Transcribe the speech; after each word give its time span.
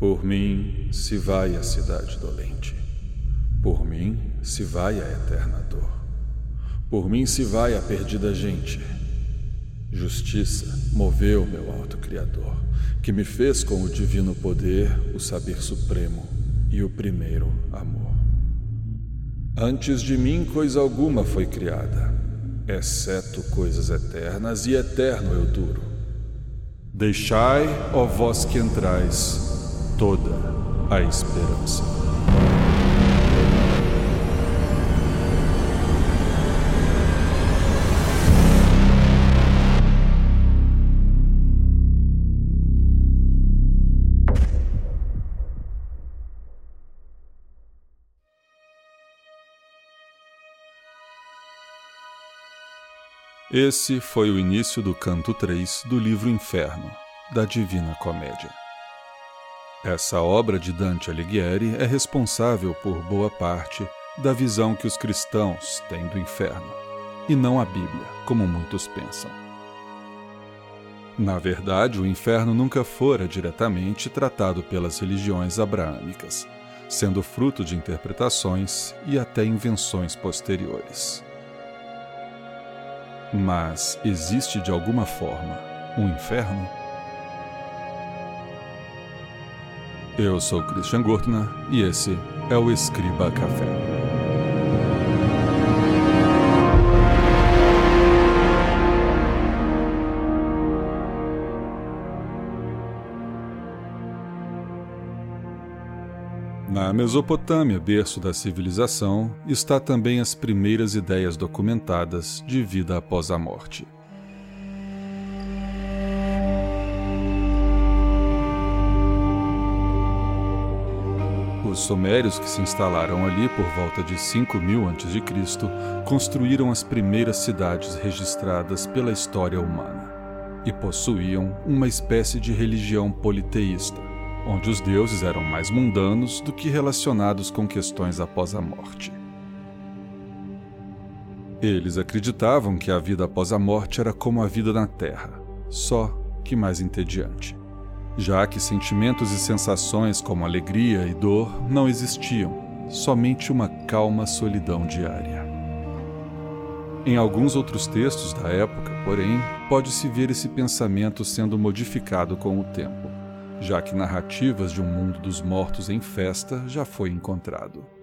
Por 0.00 0.24
mim 0.24 0.88
se 0.90 1.18
vai 1.18 1.54
a 1.56 1.62
cidade 1.62 2.16
dolente. 2.16 2.74
Por 3.62 3.84
mim 3.84 4.18
se 4.42 4.64
vai 4.64 4.98
a 4.98 5.12
eterna 5.12 5.58
dor. 5.68 5.90
Por 6.88 7.06
mim 7.10 7.26
se 7.26 7.44
vai 7.44 7.76
a 7.76 7.82
perdida 7.82 8.34
gente. 8.34 8.80
Justiça 9.92 10.66
moveu 10.94 11.44
meu 11.44 11.70
alto 11.70 11.98
Criador, 11.98 12.56
que 13.02 13.12
me 13.12 13.24
fez 13.24 13.62
com 13.62 13.82
o 13.82 13.90
divino 13.90 14.34
poder 14.34 14.90
o 15.14 15.20
saber 15.20 15.60
supremo 15.60 16.26
e 16.70 16.82
o 16.82 16.88
primeiro 16.88 17.52
amor. 17.70 18.14
Antes 19.54 20.00
de 20.00 20.16
mim 20.16 20.46
coisa 20.46 20.80
alguma 20.80 21.24
foi 21.24 21.44
criada, 21.44 22.10
exceto 22.66 23.42
coisas 23.50 23.90
eternas, 23.90 24.64
e 24.64 24.72
eterno 24.72 25.34
eu 25.34 25.44
duro. 25.44 25.82
Deixai, 26.90 27.66
ó 27.92 28.06
vós 28.06 28.46
que 28.46 28.58
entrais, 28.58 29.50
toda 30.00 30.30
a 30.90 31.02
esperança. 31.02 31.84
Esse 53.52 54.00
foi 54.00 54.30
o 54.30 54.38
início 54.38 54.80
do 54.80 54.94
canto 54.94 55.34
3 55.34 55.82
do 55.90 55.98
livro 55.98 56.30
Inferno, 56.30 56.90
da 57.34 57.44
Divina 57.44 57.94
Comédia. 57.96 58.59
Essa 59.82 60.20
obra 60.20 60.58
de 60.58 60.74
Dante 60.74 61.10
Alighieri 61.10 61.74
é 61.78 61.86
responsável 61.86 62.74
por 62.74 63.02
boa 63.04 63.30
parte 63.30 63.88
da 64.18 64.30
visão 64.30 64.74
que 64.74 64.86
os 64.86 64.94
cristãos 64.98 65.82
têm 65.88 66.06
do 66.08 66.18
inferno, 66.18 66.70
e 67.26 67.34
não 67.34 67.58
a 67.58 67.64
Bíblia, 67.64 68.06
como 68.26 68.46
muitos 68.46 68.86
pensam. 68.86 69.30
Na 71.18 71.38
verdade, 71.38 71.98
o 71.98 72.06
inferno 72.06 72.52
nunca 72.52 72.84
fora 72.84 73.26
diretamente 73.26 74.10
tratado 74.10 74.62
pelas 74.62 74.98
religiões 74.98 75.58
abraâmicas, 75.58 76.46
sendo 76.86 77.22
fruto 77.22 77.64
de 77.64 77.74
interpretações 77.74 78.94
e 79.06 79.18
até 79.18 79.46
invenções 79.46 80.14
posteriores. 80.14 81.24
Mas 83.32 83.98
existe 84.04 84.60
de 84.60 84.70
alguma 84.70 85.06
forma 85.06 85.58
um 85.96 86.06
inferno? 86.10 86.79
Eu 90.22 90.38
sou 90.38 90.62
Christian 90.62 91.00
Gurtner 91.00 91.48
e 91.70 91.80
esse 91.80 92.10
é 92.50 92.56
o 92.56 92.70
Escriba 92.70 93.30
Café. 93.30 93.64
Na 106.68 106.92
Mesopotâmia, 106.92 107.80
berço 107.80 108.20
da 108.20 108.34
civilização, 108.34 109.34
está 109.46 109.80
também 109.80 110.20
as 110.20 110.34
primeiras 110.34 110.94
ideias 110.94 111.34
documentadas 111.34 112.44
de 112.46 112.62
vida 112.62 112.98
após 112.98 113.30
a 113.30 113.38
morte. 113.38 113.88
Os 121.70 121.78
sumérios 121.78 122.36
que 122.36 122.50
se 122.50 122.60
instalaram 122.60 123.24
ali 123.24 123.48
por 123.50 123.64
volta 123.76 124.02
de 124.02 124.20
5000 124.20 124.88
a.C. 124.88 125.22
construíram 126.04 126.68
as 126.68 126.82
primeiras 126.82 127.36
cidades 127.36 127.94
registradas 127.94 128.88
pela 128.88 129.12
história 129.12 129.60
humana 129.60 130.10
e 130.66 130.72
possuíam 130.72 131.56
uma 131.64 131.86
espécie 131.86 132.40
de 132.40 132.52
religião 132.52 133.08
politeísta, 133.08 134.00
onde 134.48 134.68
os 134.68 134.80
deuses 134.80 135.22
eram 135.22 135.44
mais 135.44 135.70
mundanos 135.70 136.40
do 136.40 136.52
que 136.52 136.68
relacionados 136.68 137.52
com 137.52 137.68
questões 137.68 138.18
após 138.18 138.52
a 138.52 138.60
morte. 138.60 139.12
Eles 141.62 141.98
acreditavam 141.98 142.76
que 142.76 142.90
a 142.90 142.98
vida 142.98 143.26
após 143.26 143.52
a 143.52 143.60
morte 143.60 144.00
era 144.00 144.12
como 144.12 144.42
a 144.42 144.48
vida 144.48 144.72
na 144.72 144.88
Terra, 144.88 145.40
só 145.68 146.12
que 146.42 146.56
mais 146.56 146.80
entediante 146.80 147.59
já 148.16 148.46
que 148.46 148.60
sentimentos 148.60 149.32
e 149.32 149.38
sensações 149.38 150.20
como 150.20 150.44
alegria 150.44 151.06
e 151.06 151.14
dor 151.14 151.70
não 151.70 151.88
existiam, 151.88 152.86
somente 152.88 153.52
uma 153.52 153.68
calma 153.68 154.26
solidão 154.26 154.86
diária. 154.86 155.48
Em 157.06 157.16
alguns 157.16 157.56
outros 157.56 157.86
textos 157.86 158.32
da 158.34 158.48
época, 158.48 158.92
porém, 159.04 159.40
pode-se 159.68 160.06
ver 160.08 160.30
esse 160.30 160.48
pensamento 160.48 161.24
sendo 161.24 161.58
modificado 161.58 162.36
com 162.36 162.60
o 162.60 162.64
tempo, 162.64 163.08
já 163.60 163.80
que 163.80 163.94
narrativas 163.94 164.70
de 164.72 164.82
um 164.82 164.86
mundo 164.86 165.18
dos 165.18 165.40
mortos 165.40 165.88
em 165.88 166.00
festa 166.00 166.62
já 166.66 166.84
foi 166.84 167.08
encontrado. 167.08 167.99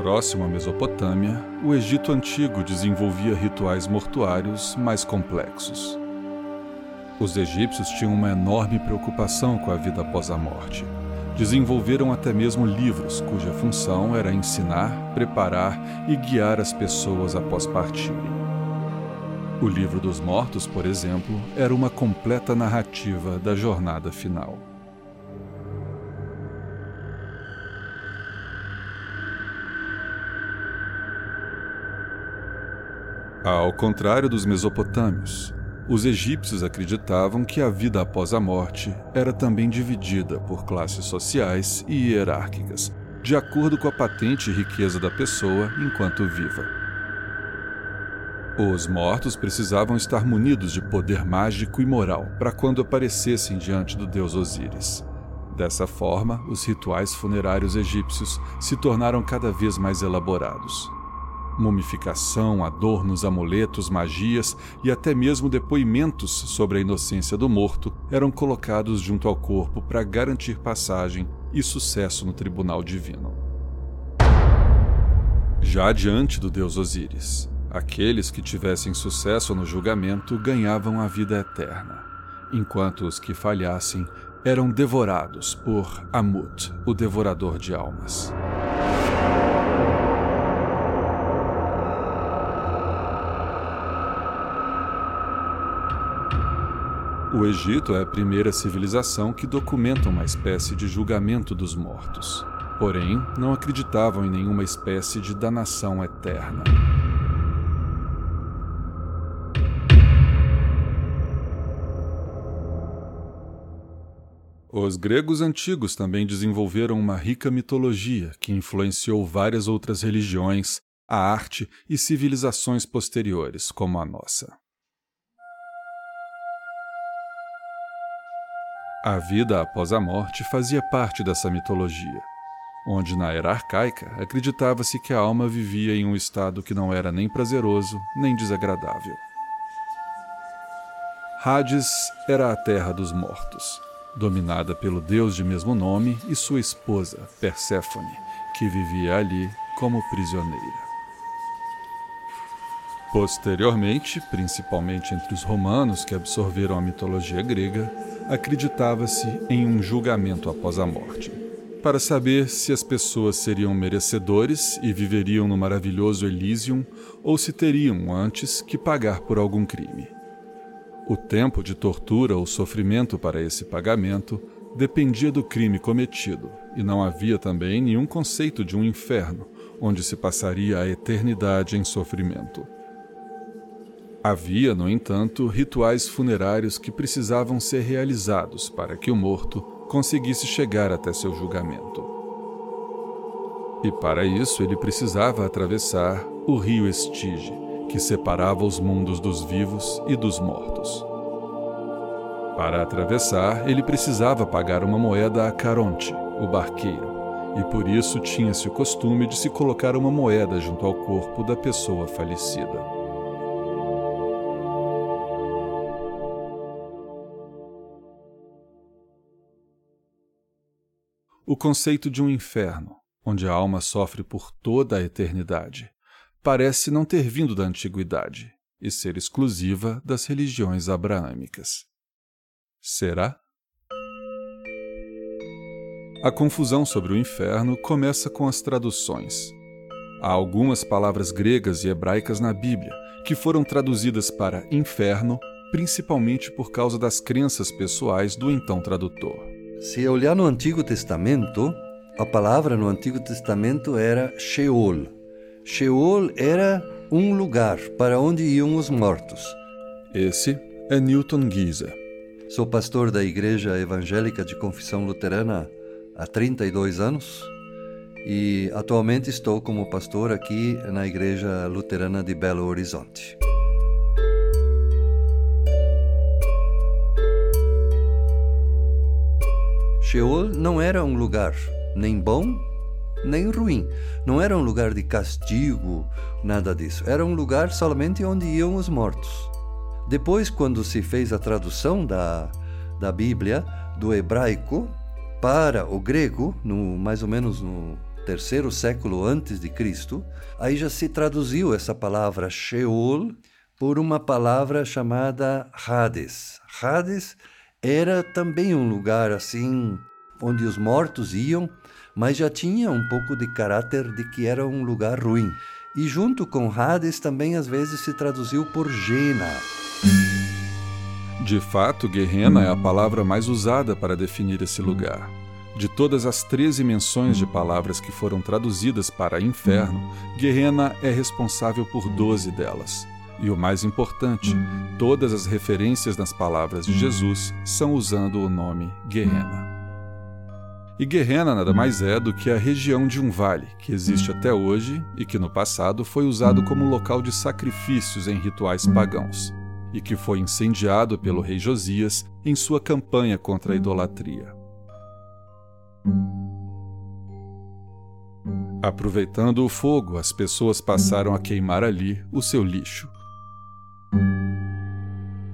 Próximo 0.00 0.44
à 0.44 0.48
Mesopotâmia, 0.48 1.44
o 1.62 1.74
Egito 1.74 2.10
Antigo 2.10 2.64
desenvolvia 2.64 3.34
rituais 3.34 3.86
mortuários 3.86 4.74
mais 4.76 5.04
complexos. 5.04 5.98
Os 7.20 7.36
egípcios 7.36 7.90
tinham 7.90 8.14
uma 8.14 8.30
enorme 8.30 8.78
preocupação 8.78 9.58
com 9.58 9.70
a 9.70 9.76
vida 9.76 10.00
após 10.00 10.30
a 10.30 10.38
morte. 10.38 10.86
Desenvolveram 11.36 12.10
até 12.10 12.32
mesmo 12.32 12.64
livros 12.64 13.20
cuja 13.20 13.52
função 13.52 14.16
era 14.16 14.32
ensinar, 14.32 14.90
preparar 15.12 15.78
e 16.08 16.16
guiar 16.16 16.58
as 16.58 16.72
pessoas 16.72 17.36
após 17.36 17.66
partirem. 17.66 18.40
O 19.60 19.68
Livro 19.68 20.00
dos 20.00 20.18
Mortos, 20.18 20.66
por 20.66 20.86
exemplo, 20.86 21.38
era 21.54 21.74
uma 21.74 21.90
completa 21.90 22.54
narrativa 22.54 23.38
da 23.38 23.54
jornada 23.54 24.10
final. 24.10 24.69
Ao 33.42 33.72
contrário 33.72 34.28
dos 34.28 34.44
mesopotâmios, 34.44 35.54
os 35.88 36.04
egípcios 36.04 36.62
acreditavam 36.62 37.42
que 37.42 37.62
a 37.62 37.70
vida 37.70 37.98
após 37.98 38.34
a 38.34 38.40
morte 38.40 38.94
era 39.14 39.32
também 39.32 39.66
dividida 39.70 40.38
por 40.40 40.66
classes 40.66 41.06
sociais 41.06 41.82
e 41.88 42.10
hierárquicas, 42.10 42.92
de 43.22 43.34
acordo 43.34 43.78
com 43.78 43.88
a 43.88 43.92
patente 43.92 44.50
e 44.50 44.52
riqueza 44.52 45.00
da 45.00 45.10
pessoa 45.10 45.72
enquanto 45.80 46.28
viva. 46.28 46.66
Os 48.58 48.86
mortos 48.86 49.36
precisavam 49.36 49.96
estar 49.96 50.26
munidos 50.26 50.70
de 50.70 50.82
poder 50.82 51.24
mágico 51.24 51.80
e 51.80 51.86
moral 51.86 52.26
para 52.38 52.52
quando 52.52 52.82
aparecessem 52.82 53.56
diante 53.56 53.96
do 53.96 54.06
deus 54.06 54.34
Osíris. 54.34 55.02
Dessa 55.56 55.86
forma, 55.86 56.42
os 56.46 56.62
rituais 56.66 57.14
funerários 57.14 57.74
egípcios 57.74 58.38
se 58.60 58.76
tornaram 58.76 59.22
cada 59.22 59.50
vez 59.50 59.78
mais 59.78 60.02
elaborados 60.02 60.99
mumificação, 61.60 62.64
adornos, 62.64 63.24
amuletos, 63.24 63.90
magias 63.90 64.56
e 64.82 64.90
até 64.90 65.14
mesmo 65.14 65.48
depoimentos 65.48 66.30
sobre 66.30 66.78
a 66.78 66.80
inocência 66.80 67.36
do 67.36 67.48
morto 67.48 67.92
eram 68.10 68.30
colocados 68.30 69.00
junto 69.00 69.28
ao 69.28 69.36
corpo 69.36 69.82
para 69.82 70.02
garantir 70.02 70.58
passagem 70.58 71.28
e 71.52 71.62
sucesso 71.62 72.24
no 72.24 72.32
tribunal 72.32 72.82
divino. 72.82 73.32
Já 75.60 75.92
diante 75.92 76.40
do 76.40 76.50
deus 76.50 76.76
Osíris, 76.76 77.48
aqueles 77.70 78.30
que 78.30 78.40
tivessem 78.40 78.94
sucesso 78.94 79.54
no 79.54 79.64
julgamento 79.64 80.38
ganhavam 80.38 81.00
a 81.00 81.06
vida 81.06 81.38
eterna, 81.38 82.02
enquanto 82.52 83.06
os 83.06 83.20
que 83.20 83.34
falhassem 83.34 84.06
eram 84.44 84.70
devorados 84.70 85.54
por 85.54 86.08
Amut, 86.12 86.72
o 86.86 86.94
devorador 86.94 87.58
de 87.58 87.74
almas. 87.74 88.32
O 97.32 97.46
Egito 97.46 97.94
é 97.94 98.02
a 98.02 98.06
primeira 98.06 98.50
civilização 98.50 99.32
que 99.32 99.46
documenta 99.46 100.08
uma 100.08 100.24
espécie 100.24 100.74
de 100.74 100.88
julgamento 100.88 101.54
dos 101.54 101.76
mortos. 101.76 102.44
Porém, 102.76 103.22
não 103.38 103.52
acreditavam 103.52 104.26
em 104.26 104.30
nenhuma 104.30 104.64
espécie 104.64 105.20
de 105.20 105.32
danação 105.32 106.02
eterna. 106.02 106.64
Os 114.72 114.96
gregos 114.96 115.40
antigos 115.40 115.94
também 115.94 116.26
desenvolveram 116.26 116.98
uma 116.98 117.16
rica 117.16 117.48
mitologia 117.48 118.32
que 118.40 118.50
influenciou 118.50 119.24
várias 119.24 119.68
outras 119.68 120.02
religiões, 120.02 120.80
a 121.08 121.16
arte 121.16 121.70
e 121.88 121.96
civilizações 121.96 122.84
posteriores, 122.84 123.70
como 123.70 124.00
a 124.00 124.04
nossa. 124.04 124.59
A 129.02 129.18
vida 129.18 129.62
após 129.62 129.94
a 129.94 130.00
morte 130.00 130.44
fazia 130.44 130.82
parte 130.82 131.24
dessa 131.24 131.50
mitologia, 131.50 132.20
onde 132.86 133.16
na 133.16 133.32
era 133.32 133.50
arcaica 133.50 134.12
acreditava-se 134.22 135.00
que 135.00 135.14
a 135.14 135.18
alma 135.18 135.48
vivia 135.48 135.96
em 135.96 136.04
um 136.04 136.14
estado 136.14 136.62
que 136.62 136.74
não 136.74 136.92
era 136.92 137.10
nem 137.10 137.26
prazeroso 137.26 137.98
nem 138.14 138.36
desagradável. 138.36 139.16
Hades 141.42 141.88
era 142.28 142.52
a 142.52 142.56
terra 142.56 142.92
dos 142.92 143.10
mortos, 143.10 143.80
dominada 144.16 144.74
pelo 144.74 145.00
deus 145.00 145.34
de 145.34 145.42
mesmo 145.42 145.74
nome 145.74 146.18
e 146.28 146.36
sua 146.36 146.60
esposa, 146.60 147.26
Perséfone, 147.40 148.18
que 148.58 148.68
vivia 148.68 149.16
ali 149.16 149.50
como 149.78 150.06
prisioneira. 150.10 150.89
Posteriormente, 153.12 154.20
principalmente 154.30 155.14
entre 155.14 155.34
os 155.34 155.42
romanos 155.42 156.04
que 156.04 156.14
absorveram 156.14 156.78
a 156.78 156.80
mitologia 156.80 157.42
grega, 157.42 157.92
acreditava-se 158.28 159.26
em 159.48 159.66
um 159.66 159.82
julgamento 159.82 160.48
após 160.48 160.78
a 160.78 160.86
morte, 160.86 161.28
para 161.82 161.98
saber 161.98 162.48
se 162.48 162.72
as 162.72 162.84
pessoas 162.84 163.34
seriam 163.34 163.74
merecedores 163.74 164.78
e 164.80 164.92
viveriam 164.92 165.48
no 165.48 165.56
maravilhoso 165.56 166.24
Elysium 166.24 166.84
ou 167.20 167.36
se 167.36 167.52
teriam 167.52 168.14
antes 168.14 168.62
que 168.62 168.78
pagar 168.78 169.22
por 169.22 169.38
algum 169.38 169.66
crime. 169.66 170.06
O 171.08 171.16
tempo 171.16 171.64
de 171.64 171.74
tortura 171.74 172.36
ou 172.36 172.46
sofrimento 172.46 173.18
para 173.18 173.42
esse 173.42 173.64
pagamento 173.64 174.40
dependia 174.76 175.32
do 175.32 175.42
crime 175.42 175.80
cometido, 175.80 176.48
e 176.76 176.82
não 176.84 177.02
havia 177.02 177.36
também 177.36 177.82
nenhum 177.82 178.06
conceito 178.06 178.64
de 178.64 178.76
um 178.76 178.84
inferno, 178.84 179.48
onde 179.80 180.04
se 180.04 180.14
passaria 180.14 180.78
a 180.78 180.88
eternidade 180.88 181.76
em 181.76 181.82
sofrimento. 181.82 182.64
Havia, 184.22 184.74
no 184.74 184.86
entanto, 184.86 185.46
rituais 185.46 186.06
funerários 186.06 186.76
que 186.76 186.90
precisavam 186.90 187.58
ser 187.58 187.80
realizados 187.80 188.68
para 188.68 188.94
que 188.94 189.10
o 189.10 189.16
morto 189.16 189.62
conseguisse 189.88 190.46
chegar 190.46 190.92
até 190.92 191.10
seu 191.10 191.34
julgamento. 191.34 192.04
E 193.82 193.90
para 193.90 194.26
isso 194.26 194.62
ele 194.62 194.76
precisava 194.76 195.46
atravessar 195.46 196.22
o 196.46 196.58
rio 196.58 196.86
Estige, 196.86 197.54
que 197.88 197.98
separava 197.98 198.62
os 198.62 198.78
mundos 198.78 199.20
dos 199.20 199.42
vivos 199.42 200.02
e 200.06 200.14
dos 200.14 200.38
mortos. 200.38 201.02
Para 202.58 202.82
atravessar, 202.82 203.70
ele 203.70 203.82
precisava 203.82 204.44
pagar 204.44 204.84
uma 204.84 204.98
moeda 204.98 205.48
a 205.48 205.50
Caronte, 205.50 206.14
o 206.38 206.46
barqueiro, 206.46 207.08
e 207.58 207.64
por 207.70 207.88
isso 207.88 208.20
tinha-se 208.20 208.68
o 208.68 208.70
costume 208.70 209.26
de 209.26 209.38
se 209.38 209.48
colocar 209.48 209.96
uma 209.96 210.10
moeda 210.10 210.60
junto 210.60 210.84
ao 210.84 210.92
corpo 210.92 211.42
da 211.42 211.56
pessoa 211.56 212.06
falecida. 212.06 212.99
O 221.50 221.56
conceito 221.56 222.08
de 222.08 222.22
um 222.22 222.30
inferno, 222.30 222.94
onde 223.26 223.48
a 223.48 223.50
alma 223.50 223.80
sofre 223.80 224.22
por 224.22 224.52
toda 224.52 224.98
a 224.98 225.02
eternidade, 225.02 225.90
parece 226.44 226.92
não 226.92 227.04
ter 227.04 227.28
vindo 227.28 227.56
da 227.56 227.64
antiguidade 227.64 228.52
e 228.80 228.88
ser 228.88 229.16
exclusiva 229.16 230.00
das 230.04 230.26
religiões 230.26 230.88
abraâmicas. 230.88 231.86
Será? 232.80 233.36
A 236.22 236.30
confusão 236.30 236.86
sobre 236.86 237.14
o 237.14 237.16
inferno 237.16 237.76
começa 237.78 238.30
com 238.30 238.46
as 238.46 238.62
traduções. 238.62 239.50
Há 240.22 240.30
algumas 240.30 240.84
palavras 240.84 241.32
gregas 241.32 241.82
e 241.82 241.88
hebraicas 241.88 242.38
na 242.38 242.52
Bíblia 242.52 242.94
que 243.26 243.34
foram 243.34 243.64
traduzidas 243.64 244.30
para 244.30 244.64
inferno 244.70 245.36
principalmente 245.72 246.48
por 246.52 246.70
causa 246.70 246.96
das 246.96 247.18
crenças 247.18 247.72
pessoais 247.72 248.36
do 248.36 248.52
então 248.52 248.80
tradutor. 248.80 249.59
Se 249.80 250.06
olhar 250.06 250.36
no 250.36 250.44
Antigo 250.44 250.84
Testamento, 250.84 251.74
a 252.18 252.26
palavra 252.26 252.76
no 252.76 252.86
Antigo 252.86 253.18
Testamento 253.18 253.96
era 253.96 254.30
Sheol. 254.38 255.06
Sheol 255.64 256.30
era 256.36 256.84
um 257.10 257.34
lugar 257.34 257.78
para 257.96 258.20
onde 258.20 258.42
iam 258.42 258.76
os 258.76 258.90
mortos. 258.90 259.42
Esse 260.14 260.58
é 260.90 261.00
Newton 261.00 261.50
Giza. 261.50 261.90
Sou 262.50 262.66
pastor 262.66 263.10
da 263.10 263.24
Igreja 263.24 263.78
Evangélica 263.78 264.44
de 264.44 264.54
Confissão 264.54 265.06
Luterana 265.06 265.70
há 266.14 266.26
32 266.26 267.00
anos 267.00 267.42
e 268.26 268.70
atualmente 268.74 269.30
estou 269.30 269.62
como 269.62 269.88
pastor 269.88 270.30
aqui 270.30 270.78
na 270.92 271.06
Igreja 271.06 271.66
Luterana 271.68 272.22
de 272.22 272.34
Belo 272.34 272.66
Horizonte. 272.66 273.38
Sheol 280.10 280.48
não 280.48 280.82
era 280.82 281.04
um 281.04 281.14
lugar 281.14 281.54
nem 281.94 282.18
bom 282.18 282.58
nem 283.24 283.48
ruim. 283.48 283.86
Não 284.26 284.42
era 284.42 284.58
um 284.58 284.60
lugar 284.60 284.92
de 284.92 285.04
castigo, 285.04 286.04
nada 286.42 286.74
disso. 286.74 287.04
Era 287.06 287.24
um 287.24 287.32
lugar 287.32 287.70
somente 287.70 288.24
onde 288.24 288.44
iam 288.44 288.74
os 288.74 288.88
mortos. 288.88 289.30
Depois, 290.08 290.50
quando 290.50 290.82
se 290.82 291.00
fez 291.00 291.32
a 291.32 291.38
tradução 291.38 292.04
da, 292.04 292.50
da 292.98 293.12
Bíblia 293.12 293.64
do 294.00 294.12
hebraico 294.12 294.90
para 295.40 295.86
o 295.86 296.00
grego, 296.00 296.58
no, 296.64 296.98
mais 296.98 297.22
ou 297.22 297.28
menos 297.28 297.60
no 297.60 297.96
terceiro 298.26 298.72
século 298.72 299.24
antes 299.24 299.60
de 299.60 299.68
Cristo, 299.68 300.24
aí 300.58 300.76
já 300.76 300.90
se 300.90 301.08
traduziu 301.08 301.72
essa 301.72 301.94
palavra 301.94 302.50
Sheol 302.50 303.30
por 303.78 303.96
uma 303.96 304.18
palavra 304.18 304.84
chamada 304.84 305.70
Hades. 305.86 306.60
Hades 306.82 307.36
era 307.82 308.22
também 308.22 308.74
um 308.74 308.88
lugar 308.88 309.32
assim 309.32 309.98
onde 310.42 310.64
os 310.64 310.76
mortos 310.76 311.34
iam, 311.34 311.68
mas 312.14 312.36
já 312.36 312.50
tinha 312.50 312.90
um 312.90 313.06
pouco 313.08 313.34
de 313.34 313.46
caráter 313.54 314.12
de 314.14 314.24
que 314.30 314.46
era 314.46 314.66
um 314.66 314.82
lugar 314.84 315.22
ruim. 315.22 315.50
E 315.96 316.06
junto 316.06 316.46
com 316.46 316.70
Hades 316.70 317.18
também 317.18 317.56
às 317.56 317.66
vezes 317.66 318.00
se 318.00 318.12
traduziu 318.12 318.66
por 318.66 318.90
Gena. 318.90 319.50
De 321.44 321.58
fato, 321.58 322.10
Gehenna 322.12 322.62
é 322.62 322.68
a 322.68 322.76
palavra 322.76 323.24
mais 323.24 323.48
usada 323.48 323.96
para 323.96 324.16
definir 324.16 324.62
esse 324.62 324.82
lugar. 324.82 325.28
De 325.76 325.88
todas 325.88 326.26
as 326.26 326.44
13 326.44 326.84
menções 326.84 327.38
de 327.38 327.46
palavras 327.46 327.98
que 327.98 328.12
foram 328.12 328.40
traduzidas 328.42 329.08
para 329.08 329.40
inferno, 329.40 330.14
Gehenna 330.38 330.94
é 331.02 331.10
responsável 331.10 331.86
por 331.86 332.08
12 332.10 332.50
delas. 332.50 333.06
E 333.42 333.50
o 333.50 333.56
mais 333.56 333.84
importante, 333.84 334.54
todas 334.98 335.32
as 335.32 335.46
referências 335.46 336.16
nas 336.16 336.32
palavras 336.32 336.84
de 336.84 336.98
Jesus 336.98 337.54
são 337.64 337.94
usando 337.94 338.40
o 338.40 338.50
nome 338.50 338.92
Gehenna. 339.08 339.70
E 340.98 341.06
Guerrena 341.06 341.54
nada 341.54 341.72
mais 341.72 342.02
é 342.02 342.20
do 342.20 342.30
que 342.34 342.50
a 342.50 342.58
região 342.58 343.06
de 343.06 343.18
um 343.18 343.30
vale 343.30 343.66
que 343.78 343.90
existe 343.90 344.30
até 344.30 344.52
hoje 344.52 345.02
e 345.16 345.24
que 345.24 345.38
no 345.38 345.48
passado 345.48 346.04
foi 346.04 346.26
usado 346.26 346.62
como 346.64 346.84
local 346.84 347.22
de 347.22 347.32
sacrifícios 347.32 348.28
em 348.28 348.38
rituais 348.38 348.86
pagãos, 348.86 349.50
e 349.94 350.00
que 350.02 350.14
foi 350.14 350.40
incendiado 350.40 351.18
pelo 351.18 351.40
rei 351.40 351.58
Josias 351.58 352.26
em 352.44 352.54
sua 352.54 352.78
campanha 352.78 353.38
contra 353.38 353.72
a 353.72 353.76
idolatria. 353.76 354.54
Aproveitando 358.82 359.64
o 359.64 359.68
fogo, 359.70 360.18
as 360.18 360.32
pessoas 360.32 360.82
passaram 360.82 361.34
a 361.34 361.38
queimar 361.38 361.82
ali 361.82 362.22
o 362.30 362.42
seu 362.42 362.62
lixo. 362.62 363.08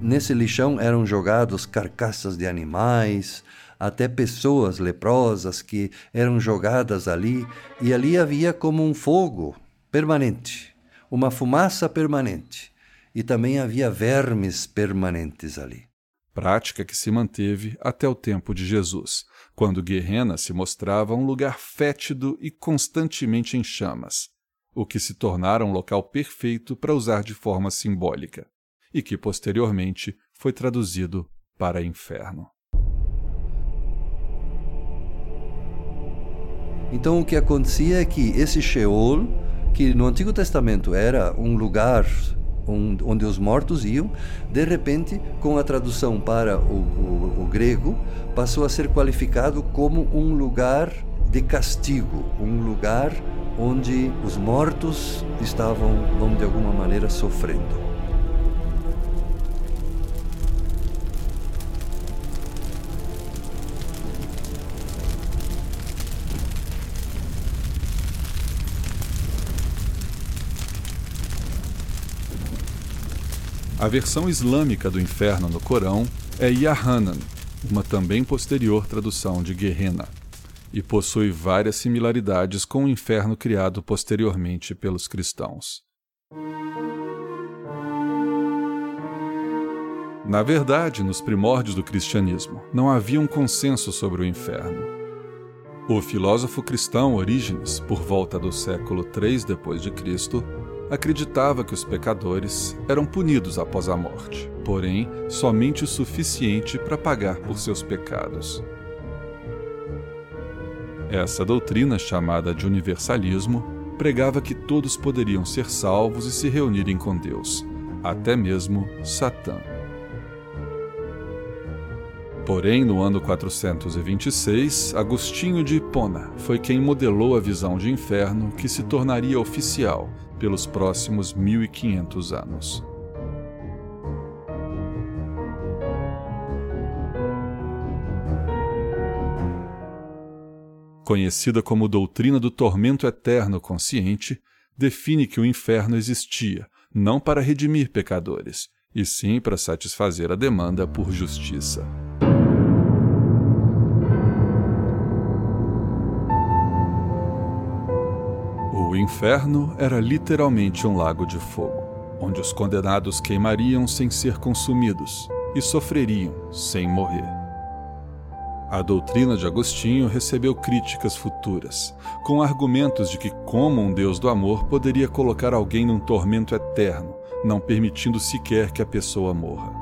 Nesse 0.06 0.32
lixão 0.32 0.78
eram 0.78 1.04
jogados 1.04 1.66
carcaças 1.66 2.36
de 2.36 2.46
animais, 2.46 3.42
até 3.78 4.06
pessoas 4.06 4.78
leprosas 4.78 5.62
que 5.62 5.90
eram 6.14 6.38
jogadas 6.38 7.08
ali, 7.08 7.44
e 7.82 7.92
ali 7.92 8.16
havia 8.16 8.52
como 8.52 8.84
um 8.84 8.94
fogo 8.94 9.56
permanente, 9.90 10.74
uma 11.10 11.30
fumaça 11.30 11.88
permanente, 11.88 12.72
e 13.12 13.22
também 13.22 13.58
havia 13.58 13.90
vermes 13.90 14.64
permanentes 14.64 15.58
ali. 15.58 15.88
Prática 16.32 16.84
que 16.84 16.96
se 16.96 17.10
manteve 17.10 17.76
até 17.80 18.06
o 18.06 18.14
tempo 18.14 18.54
de 18.54 18.64
Jesus, 18.64 19.24
quando 19.56 19.82
Guerrena 19.82 20.36
se 20.36 20.52
mostrava 20.52 21.14
um 21.14 21.26
lugar 21.26 21.58
fétido 21.58 22.38
e 22.40 22.50
constantemente 22.50 23.56
em 23.56 23.64
chamas, 23.64 24.28
o 24.76 24.84
que 24.84 25.00
se 25.00 25.14
tornara 25.14 25.64
um 25.64 25.72
local 25.72 26.02
perfeito 26.02 26.76
para 26.76 26.94
usar 26.94 27.24
de 27.24 27.32
forma 27.32 27.70
simbólica, 27.70 28.46
e 28.92 29.00
que 29.00 29.16
posteriormente 29.16 30.14
foi 30.34 30.52
traduzido 30.52 31.26
para 31.58 31.82
inferno. 31.82 32.46
Então 36.92 37.18
o 37.18 37.24
que 37.24 37.36
acontecia 37.36 38.02
é 38.02 38.04
que 38.04 38.30
esse 38.38 38.60
Sheol, 38.60 39.26
que 39.72 39.94
no 39.94 40.04
Antigo 40.04 40.30
Testamento 40.30 40.94
era 40.94 41.34
um 41.40 41.56
lugar 41.56 42.06
onde 42.68 43.24
os 43.24 43.38
mortos 43.38 43.84
iam, 43.84 44.10
de 44.50 44.64
repente, 44.64 45.20
com 45.40 45.56
a 45.56 45.64
tradução 45.64 46.20
para 46.20 46.58
o, 46.58 46.74
o, 46.74 47.42
o 47.44 47.46
grego, 47.46 47.98
passou 48.34 48.64
a 48.64 48.68
ser 48.68 48.88
qualificado 48.88 49.62
como 49.62 50.02
um 50.12 50.34
lugar 50.34 50.92
de 51.36 51.42
castigo, 51.42 52.24
um 52.40 52.62
lugar 52.62 53.12
onde 53.58 54.10
os 54.24 54.38
mortos 54.38 55.22
estavam, 55.38 56.08
vamos 56.18 56.38
de 56.38 56.44
alguma 56.44 56.72
maneira, 56.72 57.10
sofrendo. 57.10 57.76
A 73.78 73.88
versão 73.88 74.26
islâmica 74.26 74.90
do 74.90 74.98
inferno 74.98 75.50
no 75.50 75.60
Corão 75.60 76.06
é 76.38 76.50
Yahanan, 76.50 77.18
uma 77.70 77.82
também 77.82 78.24
posterior 78.24 78.86
tradução 78.86 79.42
de 79.42 79.52
Gehenna 79.52 80.15
e 80.72 80.82
possui 80.82 81.30
várias 81.30 81.76
similaridades 81.76 82.64
com 82.64 82.84
o 82.84 82.88
inferno 82.88 83.36
criado 83.36 83.82
posteriormente 83.82 84.74
pelos 84.74 85.06
cristãos. 85.08 85.84
Na 90.28 90.42
verdade, 90.42 91.04
nos 91.04 91.20
primórdios 91.20 91.76
do 91.76 91.84
cristianismo, 91.84 92.60
não 92.74 92.90
havia 92.90 93.20
um 93.20 93.28
consenso 93.28 93.92
sobre 93.92 94.22
o 94.22 94.24
inferno. 94.24 94.84
O 95.88 96.02
filósofo 96.02 96.64
cristão 96.64 97.14
Orígenes, 97.14 97.78
por 97.78 98.02
volta 98.02 98.36
do 98.36 98.50
século 98.50 99.04
3 99.04 99.44
depois 99.44 99.80
de 99.80 99.92
Cristo, 99.92 100.42
acreditava 100.90 101.64
que 101.64 101.74
os 101.74 101.84
pecadores 101.84 102.76
eram 102.88 103.06
punidos 103.06 103.56
após 103.56 103.88
a 103.88 103.96
morte, 103.96 104.50
porém 104.64 105.08
somente 105.28 105.84
o 105.84 105.86
suficiente 105.86 106.76
para 106.76 106.98
pagar 106.98 107.36
por 107.36 107.56
seus 107.56 107.84
pecados. 107.84 108.64
Essa 111.10 111.44
doutrina, 111.44 111.98
chamada 111.98 112.52
de 112.52 112.66
universalismo, 112.66 113.62
pregava 113.96 114.40
que 114.40 114.54
todos 114.54 114.96
poderiam 114.96 115.44
ser 115.44 115.70
salvos 115.70 116.26
e 116.26 116.32
se 116.32 116.48
reunirem 116.48 116.96
com 116.96 117.16
Deus, 117.16 117.64
até 118.02 118.34
mesmo 118.34 118.88
Satã. 119.04 119.56
Porém, 122.44 122.84
no 122.84 123.02
ano 123.02 123.20
426, 123.20 124.94
Agostinho 124.94 125.64
de 125.64 125.76
Hipona 125.76 126.30
foi 126.36 126.58
quem 126.58 126.80
modelou 126.80 127.36
a 127.36 127.40
visão 127.40 127.76
de 127.76 127.90
inferno 127.90 128.52
que 128.52 128.68
se 128.68 128.84
tornaria 128.84 129.38
oficial 129.38 130.08
pelos 130.38 130.66
próximos 130.66 131.34
1500 131.34 132.32
anos. 132.32 132.84
Conhecida 141.06 141.62
como 141.62 141.86
doutrina 141.86 142.40
do 142.40 142.50
tormento 142.50 143.06
eterno 143.06 143.60
consciente, 143.60 144.42
define 144.76 145.24
que 145.28 145.38
o 145.38 145.46
inferno 145.46 145.96
existia 145.96 146.66
não 146.92 147.20
para 147.20 147.40
redimir 147.40 147.92
pecadores, 147.92 148.68
e 148.92 149.06
sim 149.06 149.40
para 149.40 149.56
satisfazer 149.56 150.32
a 150.32 150.34
demanda 150.34 150.84
por 150.84 151.12
justiça. 151.12 151.86
O 158.74 158.96
inferno 158.96 159.76
era 159.78 160.00
literalmente 160.00 160.88
um 160.88 160.96
lago 160.96 161.24
de 161.24 161.38
fogo, 161.38 162.18
onde 162.20 162.40
os 162.40 162.52
condenados 162.52 163.20
queimariam 163.20 163.86
sem 163.86 164.10
ser 164.10 164.38
consumidos 164.38 165.28
e 165.54 165.62
sofreriam 165.62 166.52
sem 166.52 166.88
morrer. 166.88 167.35
A 168.70 168.82
doutrina 168.82 169.36
de 169.36 169.46
Agostinho 169.46 170.08
recebeu 170.08 170.54
críticas 170.54 171.16
futuras, 171.16 171.94
com 172.24 172.42
argumentos 172.42 173.10
de 173.10 173.18
que, 173.18 173.30
como 173.44 173.80
um 173.80 173.92
Deus 173.92 174.18
do 174.18 174.28
amor, 174.28 174.64
poderia 174.64 175.08
colocar 175.08 175.54
alguém 175.54 175.86
num 175.86 176.00
tormento 176.00 176.54
eterno, 176.54 177.14
não 177.44 177.60
permitindo 177.60 178.18
sequer 178.18 178.72
que 178.72 178.82
a 178.82 178.86
pessoa 178.86 179.32
morra. 179.32 179.72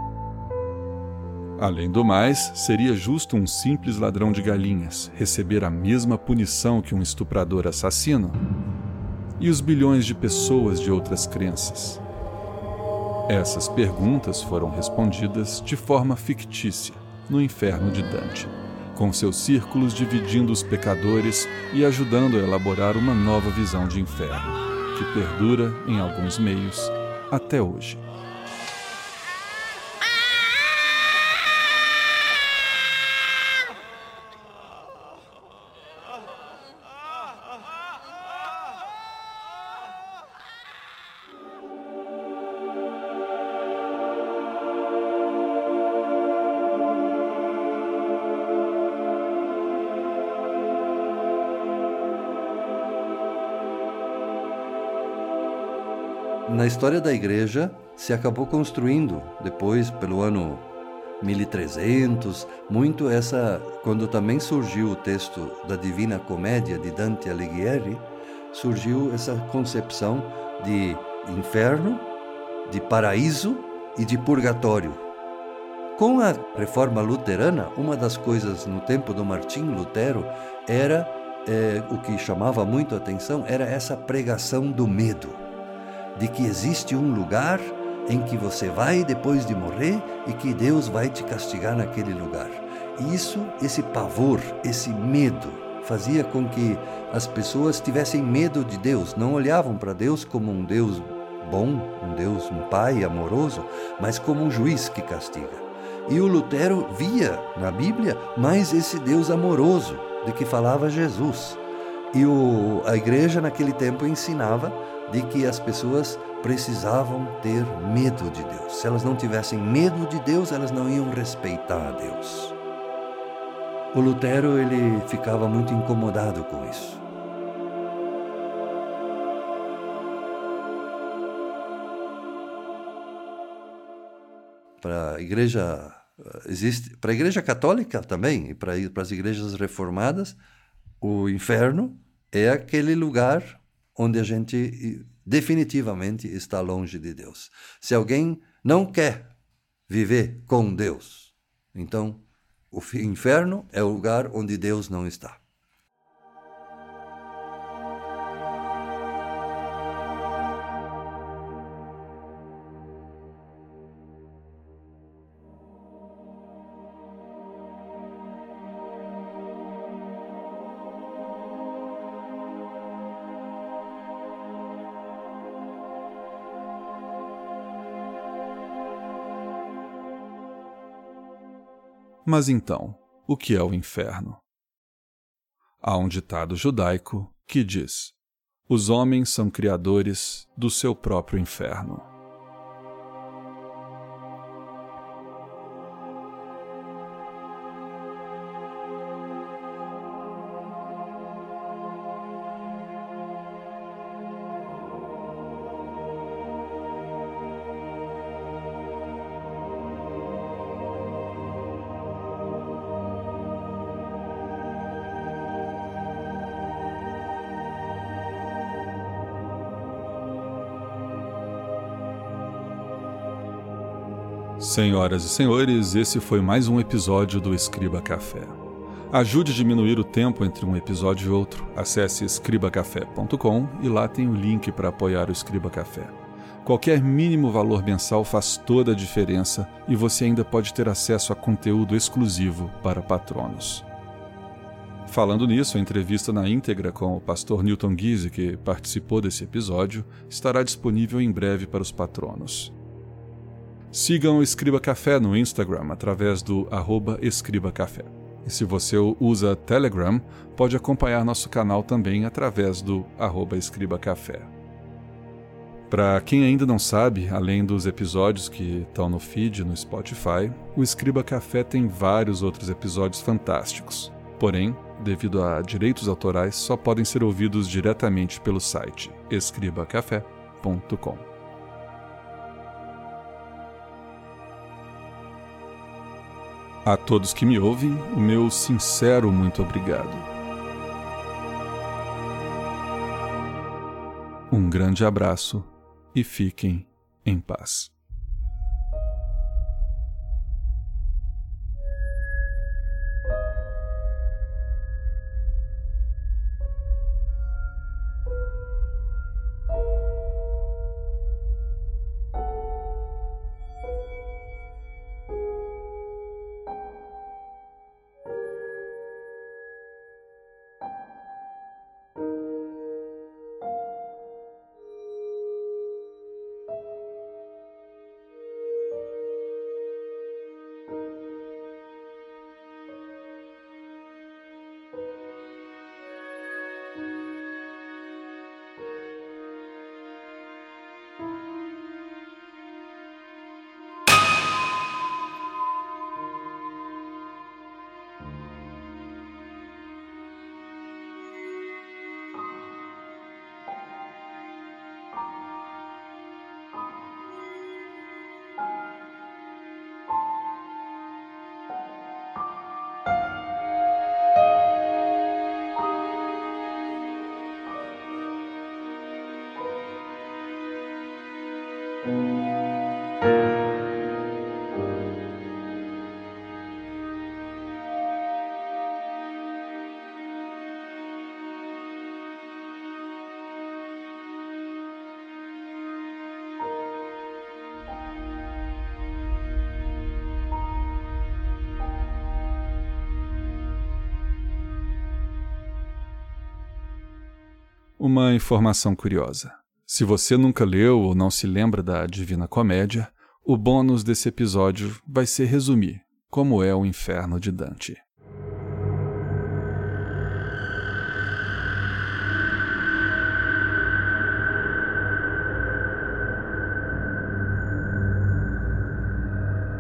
Além 1.59 1.91
do 1.91 2.05
mais, 2.05 2.53
seria 2.55 2.95
justo 2.95 3.37
um 3.37 3.47
simples 3.47 3.97
ladrão 3.97 4.33
de 4.33 4.43
galinhas 4.43 5.11
receber 5.15 5.65
a 5.65 5.71
mesma 5.71 6.19
punição 6.19 6.83
que 6.83 6.95
um 6.95 7.01
estuprador 7.01 7.67
assassino? 7.67 8.31
e 9.41 9.51
os 9.51 9.61
bilhões 9.61 10.07
de 10.07 10.15
pessoas 10.15 10.81
de 10.81 10.91
outras 10.91 11.27
crenças? 11.27 12.01
Essas 13.29 13.69
perguntas 13.69 14.43
foram 14.43 14.71
respondidas 14.71 15.63
de 15.65 15.77
forma 15.77 16.17
fictícia 16.17 16.95
no 17.29 17.41
inferno 17.41 17.91
de 17.91 18.03
Dante, 18.03 18.49
com 18.95 19.13
seus 19.13 19.37
círculos 19.37 19.93
dividindo 19.93 20.53
os 20.53 20.63
pecadores 20.63 21.49
e 21.73 21.85
ajudando 21.85 22.37
a 22.37 22.41
elaborar 22.41 22.97
uma 22.97 23.15
nova 23.15 23.51
visão 23.51 23.87
de 23.89 24.01
inferno, 24.01 24.97
que 24.97 25.05
perdura 25.13 25.75
em 25.87 26.01
alguns 26.01 26.39
meios 26.39 26.81
até 27.31 27.61
hoje. 27.61 27.99
Na 56.49 56.67
história 56.67 57.01
da 57.01 57.13
igreja 57.13 57.71
se 57.97 58.13
acabou 58.13 58.47
construindo 58.47 59.23
depois 59.43 59.91
pelo 59.91 60.21
ano 60.21 60.59
1300 61.23 62.47
muito 62.69 63.09
essa 63.09 63.61
quando 63.83 64.07
também 64.07 64.39
surgiu 64.39 64.91
o 64.91 64.97
texto 64.97 65.51
da 65.67 65.77
Divina 65.77 66.19
Comédia 66.19 66.79
de 66.79 66.91
Dante 66.91 67.31
Alighieri 67.31 67.99
surgiu 68.53 69.13
essa 69.15 69.35
concepção 69.51 70.23
de 70.65 70.97
inferno 71.31 71.99
de 72.71 72.81
paraíso 72.81 73.57
e 73.97 74.05
de 74.05 74.19
purgatório. 74.19 74.95
Com 75.99 76.21
a 76.21 76.35
reforma 76.57 77.01
luterana 77.01 77.69
uma 77.77 77.97
das 77.97 78.17
coisas 78.17 78.67
no 78.67 78.81
tempo 78.81 79.15
do 79.15 79.25
Martim 79.25 79.63
Lutero 79.63 80.27
era 80.69 81.09
é, 81.49 81.83
o 81.91 81.99
que 81.99 82.19
chamava 82.19 82.65
muito 82.65 82.95
a 82.95 82.99
atenção 82.99 83.45
era 83.47 83.65
essa 83.65 83.97
pregação 83.97 84.71
do 84.71 84.87
medo 84.87 85.44
de 86.19 86.29
que 86.29 86.45
existe 86.45 86.95
um 86.95 87.13
lugar 87.15 87.61
em 88.09 88.21
que 88.23 88.37
você 88.37 88.69
vai 88.69 89.05
depois 89.05 89.47
de 89.47 89.55
morrer 89.55 90.03
e 90.27 90.33
que 90.33 90.53
Deus 90.53 90.89
vai 90.89 91.09
te 91.09 91.23
castigar 91.25 91.77
naquele 91.77 92.13
lugar. 92.13 92.51
E 93.01 93.15
isso, 93.15 93.41
esse 93.63 93.83
pavor, 93.83 94.41
esse 94.65 94.91
medo, 94.91 95.49
fazia 95.85 96.25
com 96.25 96.49
que 96.49 96.79
as 97.13 97.27
pessoas 97.27 97.81
tivessem 97.81 98.23
medo 98.23 98.65
de 98.65 98.79
Deus, 98.79 99.15
não 99.17 99.35
olhavam 99.35 99.77
para 99.77 99.93
Deus 99.93 100.25
como 100.25 100.51
um 100.51 100.65
Deus 100.65 101.03
bom, 101.51 101.81
um 102.03 102.15
Deus, 102.15 102.51
um 102.51 102.69
Pai 102.69 103.05
amoroso, 103.05 103.65
mas 104.01 104.19
como 104.19 104.43
um 104.43 104.51
juiz 104.51 104.89
que 104.89 105.03
castiga. 105.03 105.65
E 106.09 106.21
o 106.21 106.27
Lutero 106.27 106.87
via 106.99 107.39
na 107.57 107.71
Bíblia 107.71 108.17
mais 108.37 108.73
esse 108.73 108.99
Deus 108.99 109.31
amoroso 109.31 109.99
de 110.27 110.33
que 110.33 110.45
falava 110.45 110.91
Jesus. 110.91 111.59
E 112.15 112.25
o, 112.25 112.83
a 112.87 112.97
igreja 112.97 113.41
naquele 113.41 113.73
tempo 113.73 114.07
ensinava 114.07 114.73
de 115.13 115.23
que 115.29 115.47
as 115.47 115.59
pessoas 115.59 116.19
precisavam 116.43 117.27
ter 117.41 117.65
medo 117.93 118.31
de 118.31 118.43
Deus. 118.43 118.77
Se 118.77 118.87
elas 118.87 119.03
não 119.03 119.17
tivessem 119.17 119.59
medo 119.59 120.07
de 120.09 120.21
Deus, 120.21 120.53
elas 120.53 120.71
não 120.71 120.89
iam 120.91 121.11
respeitar 121.11 121.89
a 121.89 121.93
Deus. 121.93 122.55
O 123.95 124.01
Lutero 124.01 124.59
ele 124.59 125.01
ficava 125.07 125.49
muito 125.49 125.73
incomodado 125.73 126.45
com 126.45 126.69
isso. 126.69 127.01
Para 134.81 135.15
a 135.15 135.21
igreja 135.21 135.95
existe, 136.47 136.97
para 136.97 137.13
a 137.13 137.15
igreja 137.15 137.41
católica 137.41 138.01
também 138.03 138.51
e 138.51 138.55
para, 138.55 138.73
para 138.93 139.03
as 139.03 139.11
igrejas 139.11 139.55
reformadas, 139.55 140.37
o 141.01 141.29
inferno 141.29 141.99
é 142.31 142.51
aquele 142.51 142.95
lugar 142.95 143.61
onde 143.97 144.19
a 144.19 144.23
gente 144.23 145.05
definitivamente 145.25 146.27
está 146.29 146.61
longe 146.61 146.99
de 146.99 147.15
Deus. 147.15 147.51
Se 147.81 147.95
alguém 147.95 148.41
não 148.63 148.91
quer 148.91 149.37
viver 149.89 150.43
com 150.47 150.75
Deus, 150.75 151.35
então 151.75 152.23
o 152.71 152.81
inferno 152.95 153.67
é 153.73 153.83
o 153.83 153.89
lugar 153.89 154.31
onde 154.35 154.57
Deus 154.57 154.89
não 154.89 155.07
está. 155.07 155.44
Mas 182.27 182.49
então, 182.49 182.99
o 183.27 183.37
que 183.37 183.55
é 183.55 183.63
o 183.63 183.75
inferno? 183.75 184.39
Há 185.81 185.99
um 185.99 186.09
ditado 186.09 186.57
judaico 186.57 187.31
que 187.47 187.63
diz: 187.63 188.13
Os 188.69 188.89
homens 188.89 189.29
são 189.29 189.51
criadores 189.51 190.49
do 190.57 190.71
seu 190.71 190.95
próprio 190.95 191.39
inferno. 191.39 192.14
Senhoras 224.59 225.25
e 225.25 225.29
senhores, 225.29 225.97
esse 225.97 226.21
foi 226.21 226.41
mais 226.41 226.69
um 226.69 226.79
episódio 226.79 227.41
do 227.41 227.53
Escriba 227.53 228.01
Café. 228.01 228.47
Ajude 229.13 229.51
a 229.51 229.55
diminuir 229.55 229.99
o 229.99 230.05
tempo 230.05 230.45
entre 230.45 230.65
um 230.65 230.77
episódio 230.77 231.27
e 231.27 231.31
outro. 231.31 231.67
Acesse 231.77 232.25
escribacafé.com 232.25 233.69
e 233.83 233.89
lá 233.89 234.07
tem 234.07 234.29
o 234.29 234.33
link 234.33 234.71
para 234.71 234.91
apoiar 234.91 235.29
o 235.29 235.33
Escriba 235.33 235.69
Café. 235.69 236.07
Qualquer 236.65 237.03
mínimo 237.03 237.51
valor 237.51 237.85
mensal 237.85 238.25
faz 238.25 238.57
toda 238.57 238.93
a 238.93 238.95
diferença 238.95 239.69
e 239.89 239.97
você 239.97 240.25
ainda 240.25 240.45
pode 240.45 240.73
ter 240.73 240.89
acesso 240.89 241.33
a 241.33 241.37
conteúdo 241.37 241.97
exclusivo 241.97 242.71
para 242.81 243.03
patronos. 243.03 243.85
Falando 245.09 245.49
nisso, 245.49 245.77
a 245.77 245.81
entrevista 245.81 246.33
na 246.33 246.49
íntegra 246.49 246.93
com 246.93 247.17
o 247.17 247.21
pastor 247.21 247.63
Newton 247.63 247.95
Guise, 247.95 248.31
que 248.31 248.57
participou 248.59 249.21
desse 249.21 249.43
episódio, 249.43 250.05
estará 250.31 250.63
disponível 250.63 251.21
em 251.21 251.31
breve 251.31 251.67
para 251.67 251.83
os 251.83 251.91
patronos. 251.91 252.73
Sigam 253.95 254.39
o 254.39 254.43
Escriba 254.43 254.81
Café 254.81 255.21
no 255.21 255.37
Instagram 255.37 255.93
através 255.93 256.43
do 256.43 256.67
arroba 256.69 257.17
Escriba 257.23 257.71
Café. 257.71 258.03
E 258.45 258.51
se 258.51 258.65
você 258.65 258.97
usa 258.97 259.55
Telegram, 259.55 260.21
pode 260.57 260.77
acompanhar 260.77 261.25
nosso 261.25 261.49
canal 261.49 261.81
também 261.81 262.25
através 262.25 262.83
do 262.83 263.07
arroba 263.17 263.57
Escriba 263.57 263.97
Café. 263.97 264.41
Para 265.89 266.21
quem 266.23 266.43
ainda 266.43 266.67
não 266.67 266.77
sabe, 266.77 267.29
além 267.29 267.65
dos 267.65 267.87
episódios 267.87 268.49
que 268.49 268.85
estão 268.89 269.09
no 269.09 269.21
feed 269.21 269.63
no 269.63 269.77
Spotify, 269.77 270.51
o 270.77 270.83
Escriba 270.83 271.23
Café 271.23 271.63
tem 271.63 271.87
vários 271.87 272.43
outros 272.43 272.69
episódios 272.69 273.23
fantásticos. 273.23 274.13
Porém, 274.41 274.77
devido 275.05 275.41
a 275.41 275.63
direitos 275.63 276.09
autorais, 276.09 276.57
só 276.57 276.77
podem 276.77 277.05
ser 277.05 277.23
ouvidos 277.23 277.69
diretamente 277.69 278.41
pelo 278.41 278.59
site 278.59 279.09
escribacafé.com. 279.31 281.34
A 286.87 286.99
todos 286.99 287.33
que 287.33 287.47
me 287.47 287.59
ouvem, 287.59 287.95
o 288.15 288.21
meu 288.21 288.51
sincero 288.51 289.33
muito 289.33 289.63
obrigado. 289.63 290.15
Um 294.53 294.69
grande 294.69 295.03
abraço 295.03 295.65
e 296.15 296.23
fiquem 296.23 296.87
em 297.25 297.41
paz. 297.41 297.94
Uma 398.07 398.35
informação 398.35 398.95
curiosa. 398.95 399.51
Se 399.87 400.05
você 400.05 400.37
nunca 400.37 400.63
leu 400.63 401.01
ou 401.01 401.15
não 401.15 401.31
se 401.31 401.47
lembra 401.47 401.83
da 401.83 402.05
Divina 402.05 402.47
Comédia, 402.47 403.09
o 403.43 403.57
bônus 403.57 404.05
desse 404.05 404.29
episódio 404.29 404.95
vai 405.09 405.25
ser 405.25 405.47
resumir 405.47 406.03
como 406.29 406.63
é 406.63 406.75
o 406.75 406.85
inferno 406.85 407.41
de 407.41 407.51
Dante. 407.51 407.97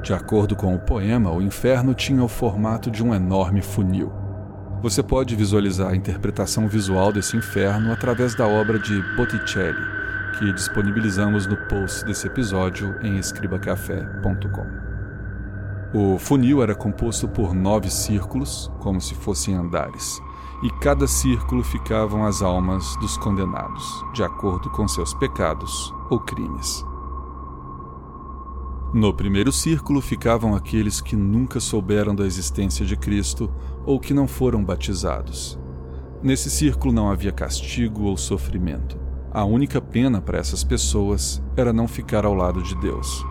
De 0.02 0.14
acordo 0.14 0.56
com 0.56 0.74
o 0.74 0.80
poema, 0.80 1.30
o 1.30 1.42
inferno 1.42 1.92
tinha 1.92 2.24
o 2.24 2.28
formato 2.28 2.90
de 2.90 3.04
um 3.04 3.14
enorme 3.14 3.60
funil 3.60 4.23
você 4.84 5.02
pode 5.02 5.34
visualizar 5.34 5.88
a 5.88 5.96
interpretação 5.96 6.68
visual 6.68 7.10
desse 7.10 7.38
inferno 7.38 7.90
através 7.90 8.34
da 8.34 8.46
obra 8.46 8.78
de 8.78 9.00
Botticelli, 9.16 9.82
que 10.38 10.52
disponibilizamos 10.52 11.46
no 11.46 11.56
post 11.56 12.04
desse 12.04 12.26
episódio 12.26 12.94
em 13.00 13.16
escribacafé.com. 13.16 14.66
O 15.98 16.18
funil 16.18 16.62
era 16.62 16.74
composto 16.74 17.26
por 17.26 17.54
nove 17.54 17.88
círculos, 17.88 18.70
como 18.80 19.00
se 19.00 19.14
fossem 19.14 19.54
andares, 19.54 20.20
e 20.62 20.68
cada 20.82 21.06
círculo 21.06 21.64
ficavam 21.64 22.26
as 22.26 22.42
almas 22.42 22.94
dos 22.98 23.16
condenados, 23.16 24.04
de 24.12 24.22
acordo 24.22 24.68
com 24.68 24.86
seus 24.86 25.14
pecados 25.14 25.94
ou 26.10 26.20
crimes. 26.20 26.84
No 28.94 29.12
primeiro 29.12 29.50
círculo 29.50 30.00
ficavam 30.00 30.54
aqueles 30.54 31.00
que 31.00 31.16
nunca 31.16 31.58
souberam 31.58 32.14
da 32.14 32.24
existência 32.24 32.86
de 32.86 32.96
Cristo 32.96 33.52
ou 33.84 33.98
que 33.98 34.14
não 34.14 34.28
foram 34.28 34.64
batizados. 34.64 35.58
Nesse 36.22 36.48
círculo 36.48 36.94
não 36.94 37.10
havia 37.10 37.32
castigo 37.32 38.04
ou 38.04 38.16
sofrimento. 38.16 38.96
A 39.32 39.44
única 39.44 39.80
pena 39.80 40.20
para 40.20 40.38
essas 40.38 40.62
pessoas 40.62 41.42
era 41.56 41.72
não 41.72 41.88
ficar 41.88 42.24
ao 42.24 42.34
lado 42.34 42.62
de 42.62 42.76
Deus. 42.76 43.26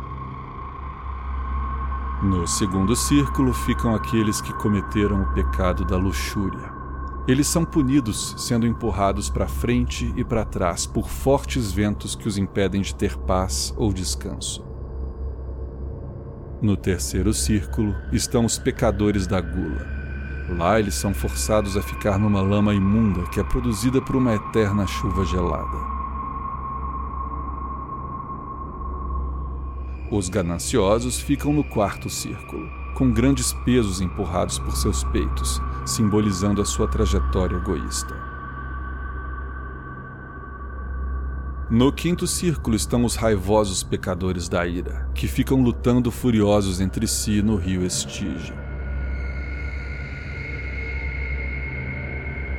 No 2.21 2.45
segundo 2.45 2.93
círculo 2.93 3.54
ficam 3.54 3.95
aqueles 3.95 4.41
que 4.41 4.52
cometeram 4.56 5.21
o 5.21 5.34
pecado 5.34 5.86
da 5.86 5.95
luxúria. 5.95 6.73
Eles 7.26 7.47
são 7.47 7.63
punidos 7.63 8.36
sendo 8.38 8.67
empurrados 8.67 9.30
para 9.30 9.47
frente 9.47 10.13
e 10.17 10.26
para 10.26 10.43
trás 10.43 10.86
por 10.86 11.08
fortes 11.08 11.71
ventos 11.71 12.15
que 12.15 12.28
os 12.28 12.38
impedem 12.38 12.82
de 12.82 12.93
ter 12.93 13.17
paz 13.17 13.73
ou 13.78 13.93
descanso. 13.93 14.72
No 16.63 16.78
terceiro 16.78 17.34
círculo 17.34 17.93
estão 18.10 18.45
os 18.45 18.58
pecadores 18.58 19.28
da 19.28 19.41
gula. 19.41 19.86
Lá 20.47 20.80
eles 20.80 20.95
são 20.95 21.13
forçados 21.13 21.76
a 21.76 21.82
ficar 21.82 22.17
numa 22.17 22.41
lama 22.41 22.73
imunda 22.73 23.23
que 23.23 23.41
é 23.41 23.43
produzida 23.43 24.02
por 24.02 24.15
uma 24.15 24.34
eterna 24.34 24.88
chuva 24.88 25.26
gelada. 25.26 25.78
Os 30.10 30.30
gananciosos 30.30 31.19
ficam 31.19 31.52
no 31.52 31.65
quarto 31.65 32.10
círculo, 32.10 32.69
com 32.95 33.12
grandes 33.12 33.52
pesos 33.52 33.99
empurrados 33.99 34.58
por 34.58 34.78
seus 34.78 35.04
peitos, 35.04 35.62
simbolizando 35.86 36.62
a 36.62 36.65
sua 36.65 36.88
trajetória 36.88 37.58
egoísta. 37.58 38.32
No 41.73 41.91
quinto 41.91 42.27
círculo 42.27 42.75
estão 42.75 43.03
os 43.03 43.15
raivosos 43.15 43.81
pecadores 43.81 44.47
da 44.47 44.63
ira, 44.63 45.09
que 45.15 45.27
ficam 45.27 45.59
lutando 45.59 46.12
furiosos 46.12 46.79
entre 46.79 47.07
si 47.07 47.41
no 47.41 47.55
rio 47.55 47.83
Estígio. 47.83 48.55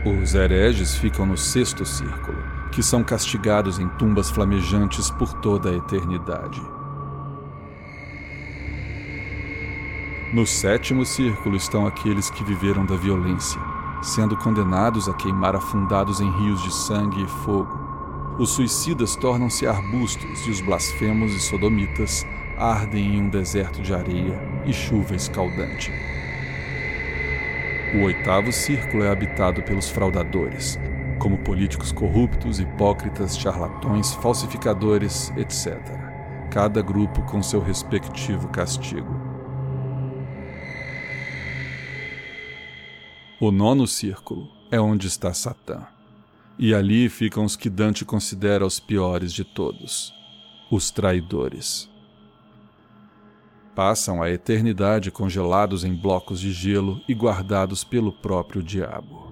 Os 0.05 0.35
hereges 0.35 0.97
ficam 0.97 1.25
no 1.25 1.37
sexto 1.37 1.87
círculo, 1.87 2.43
que 2.73 2.83
são 2.83 3.05
castigados 3.05 3.79
em 3.79 3.87
tumbas 3.91 4.33
flamejantes 4.33 5.13
por 5.13 5.33
toda 5.35 5.71
a 5.71 5.77
eternidade. 5.77 6.61
No 10.33 10.45
sétimo 10.45 11.07
círculo 11.07 11.55
estão 11.55 11.87
aqueles 11.87 12.31
que 12.31 12.43
viveram 12.43 12.85
da 12.85 12.97
violência, 12.97 13.61
sendo 14.03 14.37
condenados 14.37 15.09
a 15.09 15.15
queimar 15.15 15.55
afundados 15.55 16.19
em 16.19 16.29
rios 16.43 16.61
de 16.65 16.75
sangue 16.75 17.23
e 17.23 17.29
fogo. 17.45 17.84
Os 18.37 18.51
suicidas 18.51 19.15
tornam-se 19.15 19.65
arbustos 19.65 20.45
e 20.47 20.51
os 20.51 20.61
blasfemos 20.61 21.33
e 21.35 21.41
sodomitas 21.41 22.27
ardem 22.59 23.15
em 23.15 23.23
um 23.23 23.29
deserto 23.29 23.81
de 23.81 23.95
areia 23.95 24.37
e 24.67 24.73
chuva 24.73 25.15
escaldante. 25.15 25.93
O 27.95 28.03
oitavo 28.03 28.51
círculo 28.51 29.05
é 29.05 29.11
habitado 29.11 29.63
pelos 29.63 29.89
fraudadores, 29.89 30.77
como 31.21 31.39
políticos 31.39 31.93
corruptos, 31.93 32.59
hipócritas, 32.59 33.39
charlatões, 33.39 34.15
falsificadores, 34.15 35.33
etc. 35.37 35.79
Cada 36.51 36.83
grupo 36.83 37.23
com 37.23 37.41
seu 37.41 37.61
respectivo 37.61 38.49
castigo. 38.49 39.15
O 43.41 43.53
nono 43.53 43.87
círculo 43.87 44.49
é 44.73 44.81
onde 44.81 45.07
está 45.07 45.33
Satã. 45.33 45.94
E 46.59 46.75
ali 46.75 47.09
ficam 47.09 47.45
os 47.45 47.57
que 47.57 47.69
Dante 47.69 48.05
considera 48.05 48.65
os 48.65 48.79
piores 48.79 49.33
de 49.33 49.45
todos, 49.45 50.15
os 50.71 50.91
traidores. 50.91 51.91
Passam 53.75 54.23
a 54.23 54.31
eternidade 54.31 55.11
congelados 55.11 55.83
em 55.83 55.93
blocos 55.95 56.41
de 56.41 56.53
gelo 56.53 57.01
e 57.09 57.15
guardados 57.15 57.83
pelo 57.83 58.13
próprio 58.13 58.63
diabo. 58.63 59.24